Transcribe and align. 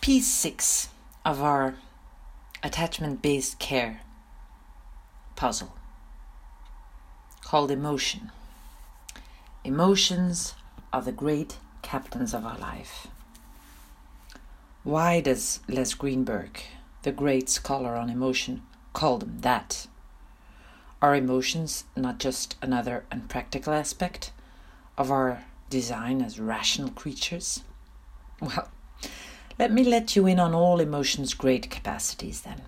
Piece 0.00 0.28
6 0.28 0.88
of 1.26 1.42
our 1.42 1.74
attachment 2.62 3.20
based 3.20 3.58
care 3.58 4.00
puzzle 5.36 5.74
called 7.42 7.70
emotion. 7.70 8.30
Emotions 9.62 10.54
are 10.90 11.02
the 11.02 11.12
great 11.12 11.58
captains 11.82 12.32
of 12.32 12.46
our 12.46 12.56
life. 12.56 13.08
Why 14.84 15.20
does 15.20 15.60
Les 15.68 15.92
Greenberg, 15.92 16.62
the 17.02 17.12
great 17.12 17.50
scholar 17.50 17.94
on 17.94 18.08
emotion, 18.08 18.62
call 18.94 19.18
them 19.18 19.42
that? 19.42 19.86
Are 21.02 21.14
emotions 21.14 21.84
not 21.94 22.18
just 22.18 22.56
another 22.62 23.04
unpractical 23.10 23.74
aspect 23.74 24.32
of 24.96 25.10
our 25.10 25.44
design 25.68 26.22
as 26.22 26.40
rational 26.40 26.88
creatures? 26.88 27.64
Well, 28.40 28.70
let 29.60 29.70
me 29.70 29.84
let 29.84 30.16
you 30.16 30.26
in 30.26 30.40
on 30.40 30.54
all 30.54 30.80
emotion's 30.80 31.34
great 31.34 31.68
capacities 31.68 32.40
then. 32.40 32.62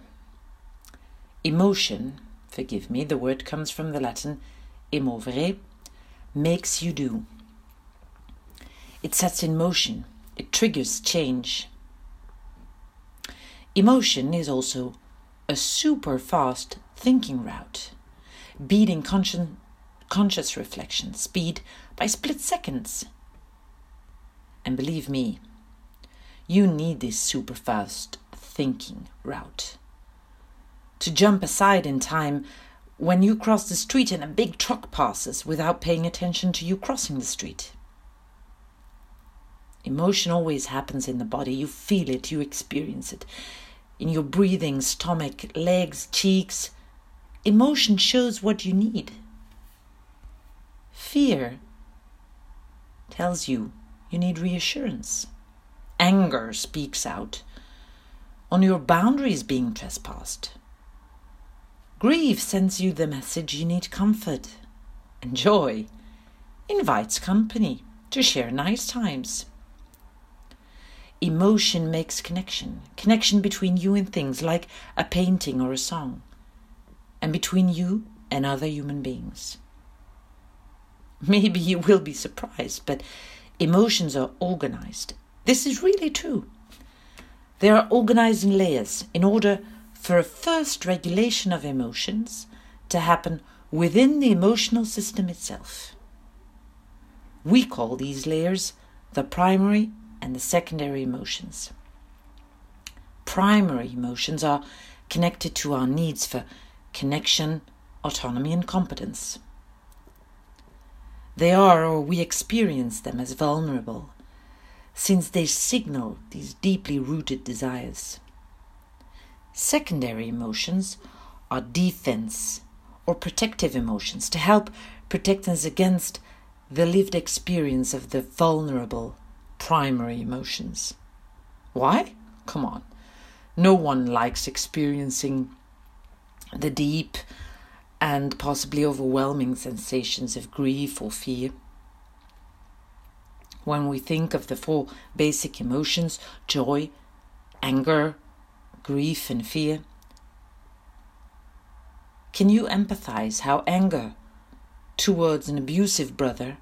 Emotion, 1.42 2.20
forgive 2.48 2.90
me, 2.90 3.02
the 3.02 3.16
word 3.16 3.46
comes 3.46 3.70
from 3.70 3.92
the 3.92 3.98
Latin 3.98 4.42
emovere, 4.92 5.56
makes 6.34 6.82
you 6.82 6.92
do. 6.92 7.24
It 9.02 9.14
sets 9.14 9.42
in 9.42 9.56
motion, 9.56 10.04
it 10.36 10.52
triggers 10.52 11.00
change. 11.00 11.66
Emotion 13.74 14.34
is 14.34 14.46
also 14.46 14.94
a 15.48 15.56
super 15.56 16.18
fast 16.18 16.76
thinking 16.94 17.42
route, 17.42 17.92
beating 18.66 19.02
conscious, 19.02 19.48
conscious 20.10 20.58
reflection 20.58 21.14
speed 21.14 21.62
by 21.96 22.04
split 22.04 22.38
seconds. 22.38 23.06
And 24.66 24.76
believe 24.76 25.08
me, 25.08 25.38
you 26.52 26.66
need 26.66 27.00
this 27.00 27.18
super 27.18 27.54
fast 27.54 28.18
thinking 28.32 29.08
route. 29.24 29.78
To 30.98 31.10
jump 31.10 31.42
aside 31.42 31.86
in 31.86 31.98
time 31.98 32.44
when 32.98 33.22
you 33.22 33.34
cross 33.34 33.68
the 33.68 33.74
street 33.74 34.12
and 34.12 34.22
a 34.22 34.26
big 34.26 34.58
truck 34.58 34.90
passes 34.90 35.46
without 35.46 35.80
paying 35.80 36.04
attention 36.04 36.52
to 36.52 36.66
you 36.66 36.76
crossing 36.76 37.18
the 37.18 37.24
street. 37.24 37.72
Emotion 39.84 40.30
always 40.30 40.66
happens 40.66 41.08
in 41.08 41.16
the 41.16 41.24
body. 41.24 41.54
You 41.54 41.66
feel 41.66 42.10
it, 42.10 42.30
you 42.30 42.40
experience 42.40 43.14
it. 43.14 43.24
In 43.98 44.10
your 44.10 44.22
breathing, 44.22 44.82
stomach, 44.82 45.56
legs, 45.56 46.06
cheeks. 46.12 46.70
Emotion 47.46 47.96
shows 47.96 48.42
what 48.42 48.66
you 48.66 48.74
need. 48.74 49.10
Fear 50.92 51.58
tells 53.08 53.48
you 53.48 53.72
you 54.10 54.18
need 54.18 54.38
reassurance 54.38 55.26
anger 56.02 56.52
speaks 56.52 57.06
out, 57.06 57.44
on 58.50 58.60
your 58.60 58.80
boundaries 58.80 59.44
being 59.44 59.72
trespassed. 59.72 60.50
Grief 62.00 62.40
sends 62.40 62.80
you 62.80 62.92
the 62.92 63.06
message 63.06 63.54
you 63.54 63.64
need 63.64 63.88
comfort, 63.92 64.56
and 65.22 65.36
joy 65.36 65.86
invites 66.68 67.20
company 67.20 67.84
to 68.10 68.20
share 68.20 68.50
nice 68.50 68.88
times. 68.88 69.46
Emotion 71.20 71.88
makes 71.88 72.20
connection, 72.20 72.80
connection 72.96 73.40
between 73.40 73.76
you 73.76 73.94
and 73.94 74.12
things 74.12 74.42
like 74.42 74.66
a 74.96 75.04
painting 75.04 75.60
or 75.60 75.72
a 75.72 75.78
song, 75.78 76.20
and 77.20 77.32
between 77.32 77.68
you 77.68 78.04
and 78.28 78.44
other 78.44 78.66
human 78.66 79.02
beings. 79.02 79.58
Maybe 81.20 81.60
you 81.60 81.78
will 81.78 82.00
be 82.00 82.12
surprised, 82.12 82.86
but 82.86 83.04
emotions 83.60 84.16
are 84.16 84.32
organized 84.40 85.14
this 85.44 85.66
is 85.66 85.82
really 85.82 86.10
true. 86.10 86.50
They 87.58 87.70
are 87.70 87.86
organized 87.90 88.44
in 88.44 88.58
layers 88.58 89.04
in 89.14 89.24
order 89.24 89.60
for 89.94 90.18
a 90.18 90.24
first 90.24 90.84
regulation 90.84 91.52
of 91.52 91.64
emotions 91.64 92.46
to 92.88 93.00
happen 93.00 93.40
within 93.70 94.20
the 94.20 94.32
emotional 94.32 94.84
system 94.84 95.28
itself. 95.28 95.94
We 97.44 97.64
call 97.64 97.96
these 97.96 98.26
layers 98.26 98.72
the 99.14 99.24
primary 99.24 99.90
and 100.20 100.34
the 100.34 100.40
secondary 100.40 101.02
emotions. 101.02 101.72
Primary 103.24 103.92
emotions 103.92 104.44
are 104.44 104.64
connected 105.08 105.54
to 105.56 105.74
our 105.74 105.86
needs 105.86 106.26
for 106.26 106.44
connection, 106.92 107.62
autonomy, 108.04 108.52
and 108.52 108.66
competence. 108.66 109.38
They 111.36 111.52
are, 111.52 111.84
or 111.84 112.00
we 112.00 112.20
experience 112.20 113.00
them 113.00 113.18
as 113.18 113.32
vulnerable, 113.32 114.10
since 114.94 115.28
they 115.28 115.46
signal 115.46 116.18
these 116.30 116.54
deeply 116.54 116.98
rooted 116.98 117.44
desires. 117.44 118.20
Secondary 119.52 120.28
emotions 120.28 120.96
are 121.50 121.60
defense 121.60 122.62
or 123.06 123.14
protective 123.14 123.74
emotions 123.74 124.30
to 124.30 124.38
help 124.38 124.70
protect 125.08 125.48
us 125.48 125.64
against 125.64 126.20
the 126.70 126.86
lived 126.86 127.14
experience 127.14 127.92
of 127.92 128.10
the 128.10 128.22
vulnerable 128.22 129.16
primary 129.58 130.20
emotions. 130.20 130.94
Why? 131.72 132.14
Come 132.46 132.64
on. 132.64 132.82
No 133.56 133.74
one 133.74 134.06
likes 134.06 134.46
experiencing 134.46 135.50
the 136.56 136.70
deep 136.70 137.18
and 138.00 138.38
possibly 138.38 138.84
overwhelming 138.84 139.54
sensations 139.54 140.36
of 140.36 140.50
grief 140.50 141.00
or 141.00 141.10
fear 141.10 141.50
when 143.64 143.88
we 143.88 143.98
think 143.98 144.34
of 144.34 144.46
the 144.46 144.56
four 144.56 144.86
basic 145.14 145.60
emotions 145.60 146.18
joy, 146.46 146.90
anger, 147.62 148.16
grief, 148.82 149.30
and 149.30 149.46
fear? 149.46 149.80
Can 152.32 152.48
you 152.48 152.64
empathize 152.64 153.40
how 153.40 153.62
anger 153.66 154.14
towards 154.96 155.48
an 155.48 155.58
abusive 155.58 156.16
brother 156.16 156.56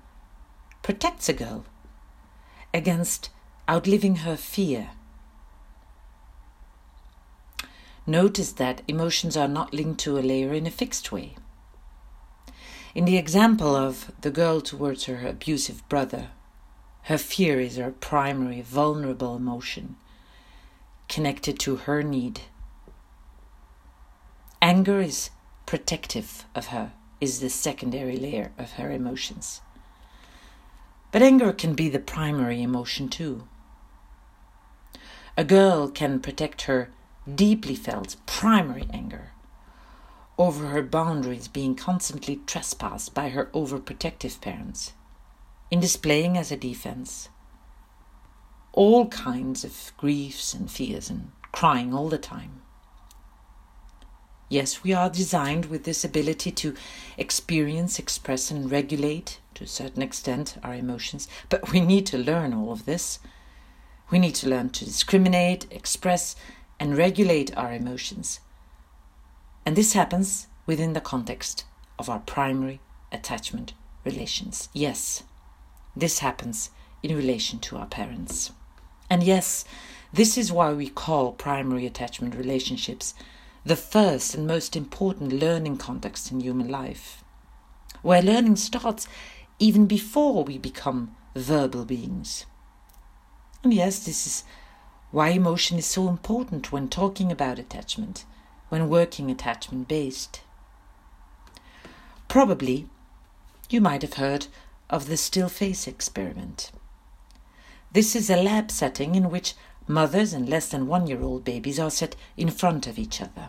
protects 0.82 1.28
a 1.28 1.32
girl 1.32 1.64
against 2.74 3.30
outliving 3.68 4.16
her 4.16 4.36
fear? 4.36 4.90
Notice 8.06 8.52
that 8.52 8.82
emotions 8.88 9.36
are 9.36 9.46
not 9.46 9.72
linked 9.72 10.00
to 10.00 10.18
a 10.18 10.20
layer 10.20 10.52
in 10.52 10.66
a 10.66 10.70
fixed 10.70 11.12
way. 11.12 11.36
In 12.92 13.04
the 13.04 13.16
example 13.16 13.76
of 13.76 14.10
the 14.20 14.32
girl 14.32 14.60
towards 14.60 15.04
her 15.04 15.24
abusive 15.24 15.88
brother, 15.88 16.30
her 17.04 17.18
fear 17.18 17.58
is 17.58 17.76
her 17.76 17.90
primary 17.90 18.60
vulnerable 18.60 19.36
emotion, 19.36 19.96
connected 21.08 21.58
to 21.58 21.76
her 21.76 22.02
need. 22.02 22.42
Anger 24.62 25.00
is 25.00 25.30
protective 25.66 26.44
of 26.54 26.66
her, 26.66 26.92
is 27.20 27.40
the 27.40 27.50
secondary 27.50 28.16
layer 28.16 28.52
of 28.58 28.72
her 28.72 28.90
emotions. 28.90 29.60
But 31.12 31.22
anger 31.22 31.52
can 31.52 31.74
be 31.74 31.88
the 31.88 31.98
primary 31.98 32.62
emotion 32.62 33.08
too. 33.08 33.48
A 35.36 35.44
girl 35.44 35.88
can 35.88 36.20
protect 36.20 36.62
her 36.62 36.90
deeply 37.34 37.74
felt 37.74 38.16
primary 38.26 38.86
anger 38.92 39.32
over 40.38 40.68
her 40.68 40.82
boundaries 40.82 41.48
being 41.48 41.74
constantly 41.74 42.40
trespassed 42.46 43.14
by 43.14 43.28
her 43.30 43.46
overprotective 43.46 44.40
parents 44.40 44.92
in 45.70 45.80
displaying 45.80 46.36
as 46.36 46.50
a 46.50 46.56
defense 46.56 47.28
all 48.72 49.08
kinds 49.08 49.64
of 49.64 49.92
griefs 49.96 50.54
and 50.54 50.70
fears 50.70 51.10
and 51.10 51.32
crying 51.52 51.92
all 51.92 52.08
the 52.08 52.18
time. 52.18 52.62
Yes, 54.48 54.82
we 54.82 54.92
are 54.92 55.10
designed 55.10 55.66
with 55.66 55.84
this 55.84 56.04
ability 56.04 56.50
to 56.52 56.74
experience, 57.16 57.98
express, 57.98 58.50
and 58.50 58.70
regulate 58.70 59.38
to 59.54 59.64
a 59.64 59.68
certain 59.68 60.02
extent 60.02 60.56
our 60.62 60.74
emotions, 60.74 61.28
but 61.48 61.72
we 61.72 61.80
need 61.80 62.06
to 62.06 62.18
learn 62.18 62.52
all 62.52 62.72
of 62.72 62.84
this. 62.84 63.20
We 64.10 64.18
need 64.18 64.34
to 64.36 64.48
learn 64.48 64.70
to 64.70 64.84
discriminate, 64.84 65.66
express, 65.70 66.34
and 66.80 66.96
regulate 66.96 67.56
our 67.56 67.72
emotions. 67.72 68.40
And 69.64 69.76
this 69.76 69.92
happens 69.92 70.48
within 70.66 70.94
the 70.94 71.00
context 71.00 71.64
of 71.98 72.08
our 72.08 72.20
primary 72.20 72.80
attachment 73.12 73.74
relations. 74.04 74.68
Yes, 74.72 75.22
this 75.96 76.20
happens 76.20 76.70
in 77.02 77.16
relation 77.16 77.58
to 77.60 77.76
our 77.76 77.86
parents. 77.86 78.52
And 79.08 79.22
yes, 79.22 79.64
this 80.12 80.36
is 80.38 80.52
why 80.52 80.72
we 80.72 80.88
call 80.88 81.32
primary 81.32 81.86
attachment 81.86 82.34
relationships 82.34 83.14
the 83.64 83.76
first 83.76 84.34
and 84.34 84.46
most 84.46 84.74
important 84.74 85.32
learning 85.32 85.76
context 85.76 86.32
in 86.32 86.40
human 86.40 86.68
life, 86.68 87.22
where 88.02 88.22
learning 88.22 88.56
starts 88.56 89.06
even 89.58 89.86
before 89.86 90.44
we 90.44 90.56
become 90.56 91.14
verbal 91.34 91.84
beings. 91.84 92.46
And 93.62 93.74
yes, 93.74 94.04
this 94.04 94.26
is 94.26 94.44
why 95.10 95.28
emotion 95.30 95.78
is 95.78 95.86
so 95.86 96.08
important 96.08 96.72
when 96.72 96.88
talking 96.88 97.30
about 97.30 97.58
attachment, 97.58 98.24
when 98.68 98.88
working 98.88 99.30
attachment 99.30 99.88
based. 99.88 100.40
Probably 102.28 102.88
you 103.68 103.80
might 103.80 104.02
have 104.02 104.14
heard 104.14 104.46
of 104.90 105.06
the 105.06 105.16
still 105.16 105.48
face 105.48 105.86
experiment. 105.86 106.72
This 107.92 108.14
is 108.14 108.28
a 108.28 108.36
lab 108.36 108.70
setting 108.70 109.14
in 109.14 109.30
which 109.30 109.54
mothers 109.86 110.32
and 110.32 110.48
less 110.48 110.68
than 110.68 110.88
one 110.88 111.06
year 111.06 111.22
old 111.22 111.44
babies 111.44 111.78
are 111.78 111.90
set 111.90 112.16
in 112.36 112.50
front 112.50 112.86
of 112.86 112.98
each 112.98 113.22
other. 113.22 113.48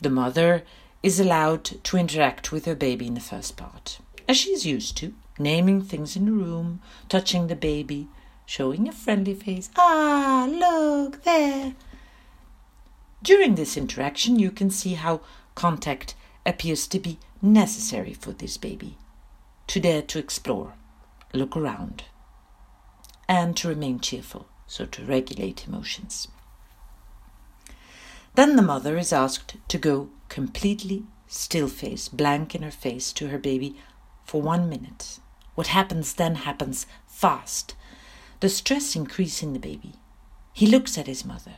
The 0.00 0.10
mother 0.10 0.64
is 1.02 1.18
allowed 1.18 1.64
to 1.64 1.96
interact 1.96 2.52
with 2.52 2.66
her 2.66 2.74
baby 2.74 3.06
in 3.06 3.14
the 3.14 3.20
first 3.20 3.56
part, 3.56 4.00
as 4.28 4.36
she 4.36 4.50
is 4.50 4.66
used 4.66 4.96
to, 4.98 5.14
naming 5.38 5.80
things 5.80 6.16
in 6.16 6.26
the 6.26 6.32
room, 6.32 6.80
touching 7.08 7.46
the 7.46 7.56
baby, 7.56 8.08
showing 8.46 8.88
a 8.88 8.92
friendly 8.92 9.34
face. 9.34 9.70
Ah, 9.76 10.48
look 10.50 11.22
there. 11.22 11.74
During 13.22 13.54
this 13.54 13.76
interaction, 13.76 14.38
you 14.38 14.50
can 14.50 14.70
see 14.70 14.94
how 14.94 15.20
contact 15.54 16.14
appears 16.44 16.86
to 16.88 16.98
be 16.98 17.18
necessary 17.42 18.14
for 18.14 18.32
this 18.32 18.56
baby 18.56 18.96
to 19.70 19.78
dare 19.78 20.02
to 20.02 20.18
explore, 20.18 20.74
look 21.32 21.56
around, 21.56 22.02
and 23.28 23.56
to 23.56 23.68
remain 23.68 24.00
cheerful, 24.00 24.48
so 24.66 24.84
to 24.84 25.04
regulate 25.04 25.64
emotions. 25.64 26.26
Then 28.34 28.56
the 28.56 28.62
mother 28.62 28.98
is 28.98 29.12
asked 29.12 29.54
to 29.68 29.78
go 29.78 30.08
completely 30.28 31.04
still 31.28 31.68
face, 31.68 32.08
blank 32.08 32.52
in 32.52 32.62
her 32.62 32.72
face, 32.72 33.12
to 33.12 33.28
her 33.28 33.38
baby 33.38 33.76
for 34.24 34.42
one 34.42 34.68
minute. 34.68 35.20
What 35.54 35.68
happens 35.68 36.14
then 36.14 36.34
happens 36.34 36.86
fast. 37.06 37.76
The 38.40 38.48
stress 38.48 38.96
increases 38.96 39.44
in 39.44 39.52
the 39.52 39.60
baby. 39.60 39.92
He 40.52 40.66
looks 40.66 40.98
at 40.98 41.06
his 41.06 41.24
mother, 41.24 41.54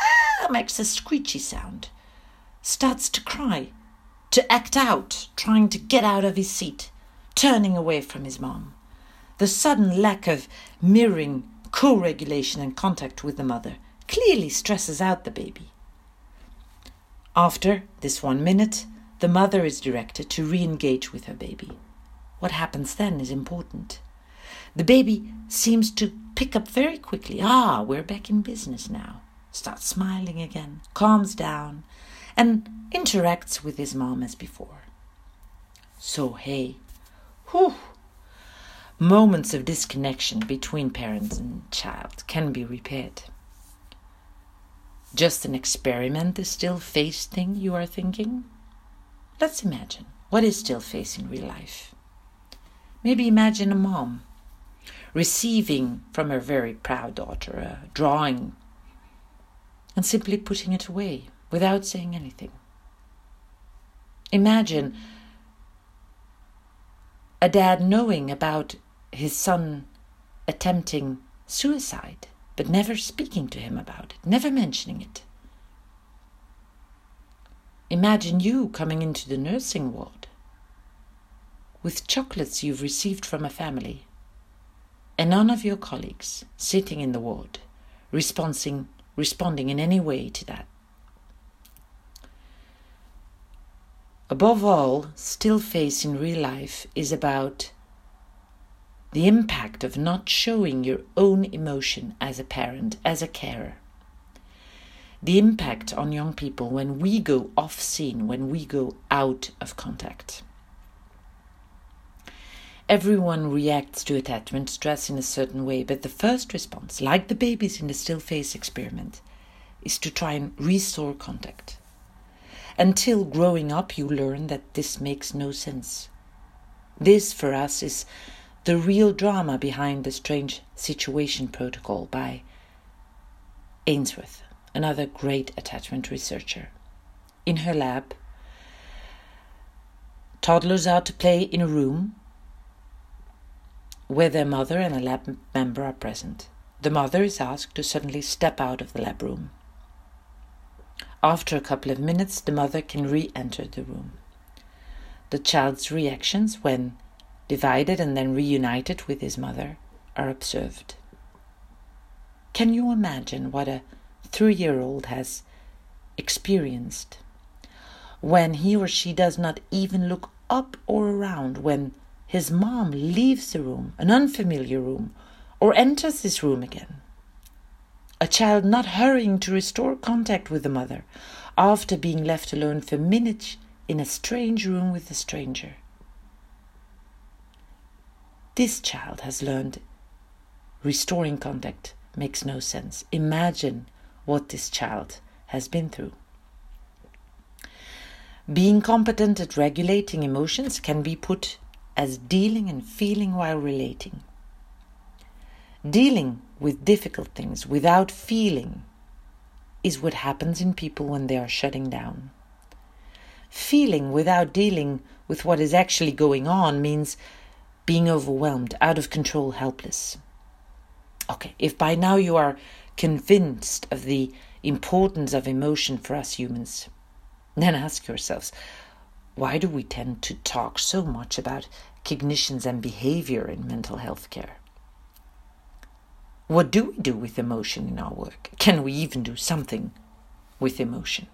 ah, 0.00 0.48
makes 0.50 0.78
a 0.78 0.84
screechy 0.86 1.38
sound, 1.38 1.90
starts 2.62 3.10
to 3.10 3.22
cry, 3.22 3.72
to 4.30 4.50
act 4.50 4.78
out, 4.78 5.28
trying 5.36 5.68
to 5.68 5.78
get 5.78 6.04
out 6.04 6.24
of 6.24 6.36
his 6.36 6.48
seat, 6.48 6.89
turning 7.40 7.74
away 7.74 8.02
from 8.02 8.26
his 8.26 8.38
mom. 8.38 8.74
The 9.38 9.46
sudden 9.46 10.02
lack 10.02 10.26
of 10.26 10.46
mirroring, 10.82 11.48
co 11.70 11.96
regulation, 11.96 12.60
and 12.60 12.76
contact 12.76 13.24
with 13.24 13.38
the 13.38 13.44
mother 13.44 13.76
clearly 14.08 14.50
stresses 14.50 15.00
out 15.00 15.24
the 15.24 15.30
baby. 15.30 15.70
After 17.34 17.84
this 18.02 18.22
one 18.22 18.44
minute, 18.44 18.84
the 19.20 19.28
mother 19.28 19.64
is 19.64 19.80
directed 19.80 20.28
to 20.28 20.44
re 20.44 20.62
engage 20.62 21.14
with 21.14 21.24
her 21.24 21.32
baby. 21.32 21.70
What 22.40 22.52
happens 22.52 22.96
then 22.96 23.22
is 23.22 23.30
important. 23.30 24.00
The 24.76 24.84
baby 24.84 25.32
seems 25.48 25.90
to 25.92 26.12
pick 26.34 26.54
up 26.54 26.68
very 26.68 26.98
quickly. 26.98 27.40
Ah, 27.42 27.80
we're 27.80 28.02
back 28.02 28.28
in 28.28 28.42
business 28.42 28.90
now. 28.90 29.22
Starts 29.50 29.86
smiling 29.86 30.42
again, 30.42 30.82
calms 30.92 31.34
down, 31.34 31.84
and 32.36 32.68
interacts 32.92 33.64
with 33.64 33.78
his 33.78 33.94
mom 33.94 34.22
as 34.22 34.34
before. 34.34 34.82
So, 35.98 36.34
hey, 36.34 36.76
whew, 37.50 37.74
moments 38.98 39.54
of 39.54 39.64
disconnection 39.64 40.40
between 40.40 40.90
parents 40.90 41.38
and 41.38 41.70
child 41.70 42.24
can 42.26 42.52
be 42.52 42.64
repaired. 42.64 43.22
Just 45.14 45.44
an 45.44 45.54
experiment, 45.54 46.36
the 46.36 46.44
still 46.44 46.78
face 46.78 47.26
thing 47.26 47.56
you 47.56 47.74
are 47.74 47.86
thinking? 47.86 48.44
Let's 49.40 49.64
imagine 49.64 50.06
what 50.28 50.44
is 50.44 50.56
still 50.56 50.80
face 50.80 51.18
in 51.18 51.28
real 51.28 51.46
life. 51.46 51.94
Maybe 53.02 53.26
imagine 53.26 53.72
a 53.72 53.76
mom 53.76 54.22
receiving 55.12 56.04
from 56.12 56.30
her 56.30 56.38
very 56.38 56.74
proud 56.74 57.16
daughter 57.16 57.52
a 57.52 57.88
drawing 57.94 58.54
and 59.96 60.06
simply 60.06 60.36
putting 60.36 60.72
it 60.72 60.86
away 60.86 61.24
without 61.50 61.84
saying 61.84 62.14
anything. 62.14 62.52
Imagine 64.30 64.94
a 67.42 67.48
dad 67.48 67.80
knowing 67.80 68.30
about 68.30 68.74
his 69.12 69.34
son 69.34 69.86
attempting 70.46 71.18
suicide, 71.46 72.26
but 72.56 72.68
never 72.68 72.96
speaking 72.96 73.48
to 73.48 73.58
him 73.58 73.78
about 73.78 74.12
it, 74.12 74.26
never 74.26 74.50
mentioning 74.50 75.00
it. 75.00 75.22
Imagine 77.88 78.40
you 78.40 78.68
coming 78.68 79.02
into 79.02 79.28
the 79.28 79.38
nursing 79.38 79.92
ward 79.92 80.28
with 81.82 82.06
chocolates 82.06 82.62
you've 82.62 82.82
received 82.82 83.24
from 83.24 83.44
a 83.44 83.50
family, 83.50 84.04
and 85.16 85.30
none 85.30 85.50
of 85.50 85.64
your 85.64 85.76
colleagues 85.76 86.44
sitting 86.56 87.00
in 87.00 87.12
the 87.12 87.20
ward 87.20 87.58
responding, 88.12 88.88
responding 89.16 89.70
in 89.70 89.80
any 89.80 89.98
way 89.98 90.28
to 90.28 90.44
that. 90.44 90.66
Above 94.30 94.64
all, 94.64 95.06
still 95.16 95.58
face 95.58 96.04
in 96.04 96.16
real 96.16 96.40
life 96.40 96.86
is 96.94 97.10
about 97.10 97.72
the 99.10 99.26
impact 99.26 99.82
of 99.82 99.98
not 99.98 100.28
showing 100.28 100.84
your 100.84 101.00
own 101.16 101.44
emotion 101.46 102.14
as 102.20 102.38
a 102.38 102.44
parent, 102.44 102.96
as 103.04 103.22
a 103.22 103.26
carer. 103.26 103.74
The 105.20 105.36
impact 105.36 105.92
on 105.92 106.12
young 106.12 106.32
people 106.32 106.70
when 106.70 107.00
we 107.00 107.18
go 107.18 107.50
off 107.56 107.80
scene, 107.80 108.28
when 108.28 108.50
we 108.50 108.64
go 108.64 108.94
out 109.10 109.50
of 109.60 109.76
contact. 109.76 110.44
Everyone 112.88 113.50
reacts 113.50 114.04
to 114.04 114.14
attachment 114.14 114.70
stress 114.70 115.10
in 115.10 115.18
a 115.18 115.22
certain 115.22 115.66
way, 115.66 115.82
but 115.82 116.02
the 116.02 116.08
first 116.08 116.52
response, 116.52 117.00
like 117.00 117.26
the 117.26 117.34
babies 117.34 117.80
in 117.80 117.88
the 117.88 117.94
still 117.94 118.20
face 118.20 118.54
experiment, 118.54 119.20
is 119.82 119.98
to 119.98 120.10
try 120.10 120.34
and 120.34 120.52
restore 120.56 121.14
contact. 121.14 121.78
Until 122.80 123.26
growing 123.26 123.70
up, 123.70 123.98
you 123.98 124.08
learn 124.08 124.46
that 124.46 124.72
this 124.72 125.02
makes 125.02 125.34
no 125.34 125.52
sense. 125.52 126.08
This, 126.98 127.30
for 127.30 127.52
us, 127.52 127.82
is 127.82 128.06
the 128.64 128.78
real 128.78 129.12
drama 129.12 129.58
behind 129.58 130.04
the 130.04 130.10
strange 130.10 130.62
situation 130.74 131.48
protocol 131.48 132.08
by 132.10 132.40
Ainsworth, 133.86 134.42
another 134.74 135.04
great 135.04 135.52
attachment 135.58 136.10
researcher. 136.10 136.70
In 137.44 137.58
her 137.68 137.74
lab, 137.74 138.14
toddlers 140.40 140.86
are 140.86 141.02
to 141.02 141.12
play 141.12 141.42
in 141.42 141.60
a 141.60 141.66
room 141.66 142.14
where 144.08 144.30
their 144.30 144.46
mother 144.46 144.78
and 144.78 144.94
a 144.94 145.00
lab 145.00 145.36
member 145.54 145.84
are 145.84 145.92
present. 145.92 146.48
The 146.80 146.90
mother 146.90 147.22
is 147.22 147.42
asked 147.42 147.74
to 147.74 147.82
suddenly 147.82 148.22
step 148.22 148.58
out 148.58 148.80
of 148.80 148.94
the 148.94 149.02
lab 149.02 149.22
room. 149.22 149.50
After 151.22 151.54
a 151.54 151.60
couple 151.60 151.92
of 151.92 151.98
minutes, 151.98 152.40
the 152.40 152.52
mother 152.52 152.80
can 152.80 153.10
re 153.10 153.30
enter 153.36 153.66
the 153.66 153.82
room. 153.82 154.12
The 155.28 155.38
child's 155.38 155.92
reactions 155.92 156.62
when 156.62 156.96
divided 157.46 158.00
and 158.00 158.16
then 158.16 158.34
reunited 158.34 159.02
with 159.02 159.20
his 159.20 159.36
mother 159.36 159.76
are 160.16 160.30
observed. 160.30 160.94
Can 162.54 162.72
you 162.72 162.90
imagine 162.90 163.50
what 163.50 163.68
a 163.68 163.82
three 164.24 164.54
year 164.54 164.80
old 164.80 165.06
has 165.06 165.42
experienced 166.16 167.18
when 168.20 168.54
he 168.54 168.74
or 168.74 168.88
she 168.88 169.12
does 169.12 169.36
not 169.36 169.60
even 169.70 170.08
look 170.08 170.30
up 170.48 170.76
or 170.86 171.08
around 171.10 171.58
when 171.58 171.92
his 172.26 172.50
mom 172.50 172.92
leaves 172.92 173.52
the 173.52 173.60
room, 173.60 173.92
an 173.98 174.10
unfamiliar 174.10 174.80
room, 174.80 175.14
or 175.58 175.74
enters 175.74 176.22
this 176.22 176.42
room 176.42 176.62
again? 176.62 177.02
A 178.20 178.28
child 178.28 178.64
not 178.64 178.86
hurrying 178.86 179.38
to 179.38 179.52
restore 179.52 179.96
contact 179.96 180.50
with 180.50 180.62
the 180.62 180.68
mother 180.68 181.04
after 181.56 181.96
being 181.96 182.22
left 182.22 182.52
alone 182.52 182.80
for 182.80 182.98
minutes 182.98 183.56
in 183.88 183.98
a 183.98 184.04
strange 184.04 184.66
room 184.66 184.92
with 184.92 185.10
a 185.10 185.14
stranger. 185.14 185.76
This 188.56 188.80
child 188.80 189.22
has 189.22 189.42
learned 189.42 189.80
restoring 190.82 191.38
contact 191.38 191.94
makes 192.16 192.44
no 192.44 192.60
sense. 192.60 193.04
Imagine 193.10 193.86
what 194.26 194.50
this 194.50 194.68
child 194.68 195.20
has 195.46 195.68
been 195.68 195.88
through. 195.88 196.12
Being 198.52 198.82
competent 198.82 199.40
at 199.40 199.56
regulating 199.56 200.22
emotions 200.22 200.80
can 200.80 201.02
be 201.02 201.16
put 201.16 201.58
as 201.96 202.18
dealing 202.18 202.68
and 202.68 202.84
feeling 202.84 203.34
while 203.34 203.58
relating. 203.58 204.22
Dealing 205.88 206.42
with 206.60 206.84
difficult 206.84 207.28
things 207.28 207.66
without 207.66 208.10
feeling 208.10 208.84
is 209.82 210.00
what 210.00 210.14
happens 210.14 210.60
in 210.60 210.74
people 210.74 211.06
when 211.06 211.26
they 211.26 211.38
are 211.38 211.48
shutting 211.48 211.88
down. 211.88 212.30
Feeling 213.48 214.12
without 214.12 214.52
dealing 214.52 215.00
with 215.26 215.44
what 215.44 215.58
is 215.58 215.74
actually 215.74 216.12
going 216.12 216.46
on 216.46 216.82
means 216.82 217.16
being 217.86 218.08
overwhelmed, 218.08 218.74
out 218.80 218.98
of 218.98 219.10
control, 219.10 219.52
helpless. 219.52 220.18
Okay, 221.28 221.54
if 221.58 221.76
by 221.78 221.94
now 221.94 222.16
you 222.16 222.36
are 222.36 222.56
convinced 222.96 223.86
of 223.90 224.04
the 224.04 224.30
importance 224.62 225.32
of 225.32 225.48
emotion 225.48 225.96
for 225.96 226.14
us 226.14 226.34
humans, 226.34 226.88
then 227.56 227.74
ask 227.74 228.06
yourselves 228.06 228.52
why 229.34 229.56
do 229.56 229.68
we 229.68 229.82
tend 229.82 230.20
to 230.20 230.34
talk 230.34 230.78
so 230.78 231.02
much 231.02 231.38
about 231.38 231.66
cognitions 232.04 232.66
and 232.66 232.82
behavior 232.82 233.48
in 233.48 233.66
mental 233.66 233.96
health 233.96 234.28
care? 234.28 234.59
What 236.50 236.72
do 236.72 236.86
we 236.86 236.96
do 236.98 237.14
with 237.14 237.38
emotion 237.38 237.86
in 237.86 238.00
our 238.00 238.12
work? 238.12 238.50
Can 238.58 238.82
we 238.82 238.92
even 238.92 239.22
do 239.22 239.36
something 239.36 239.92
with 240.58 240.80
emotion? 240.80 241.28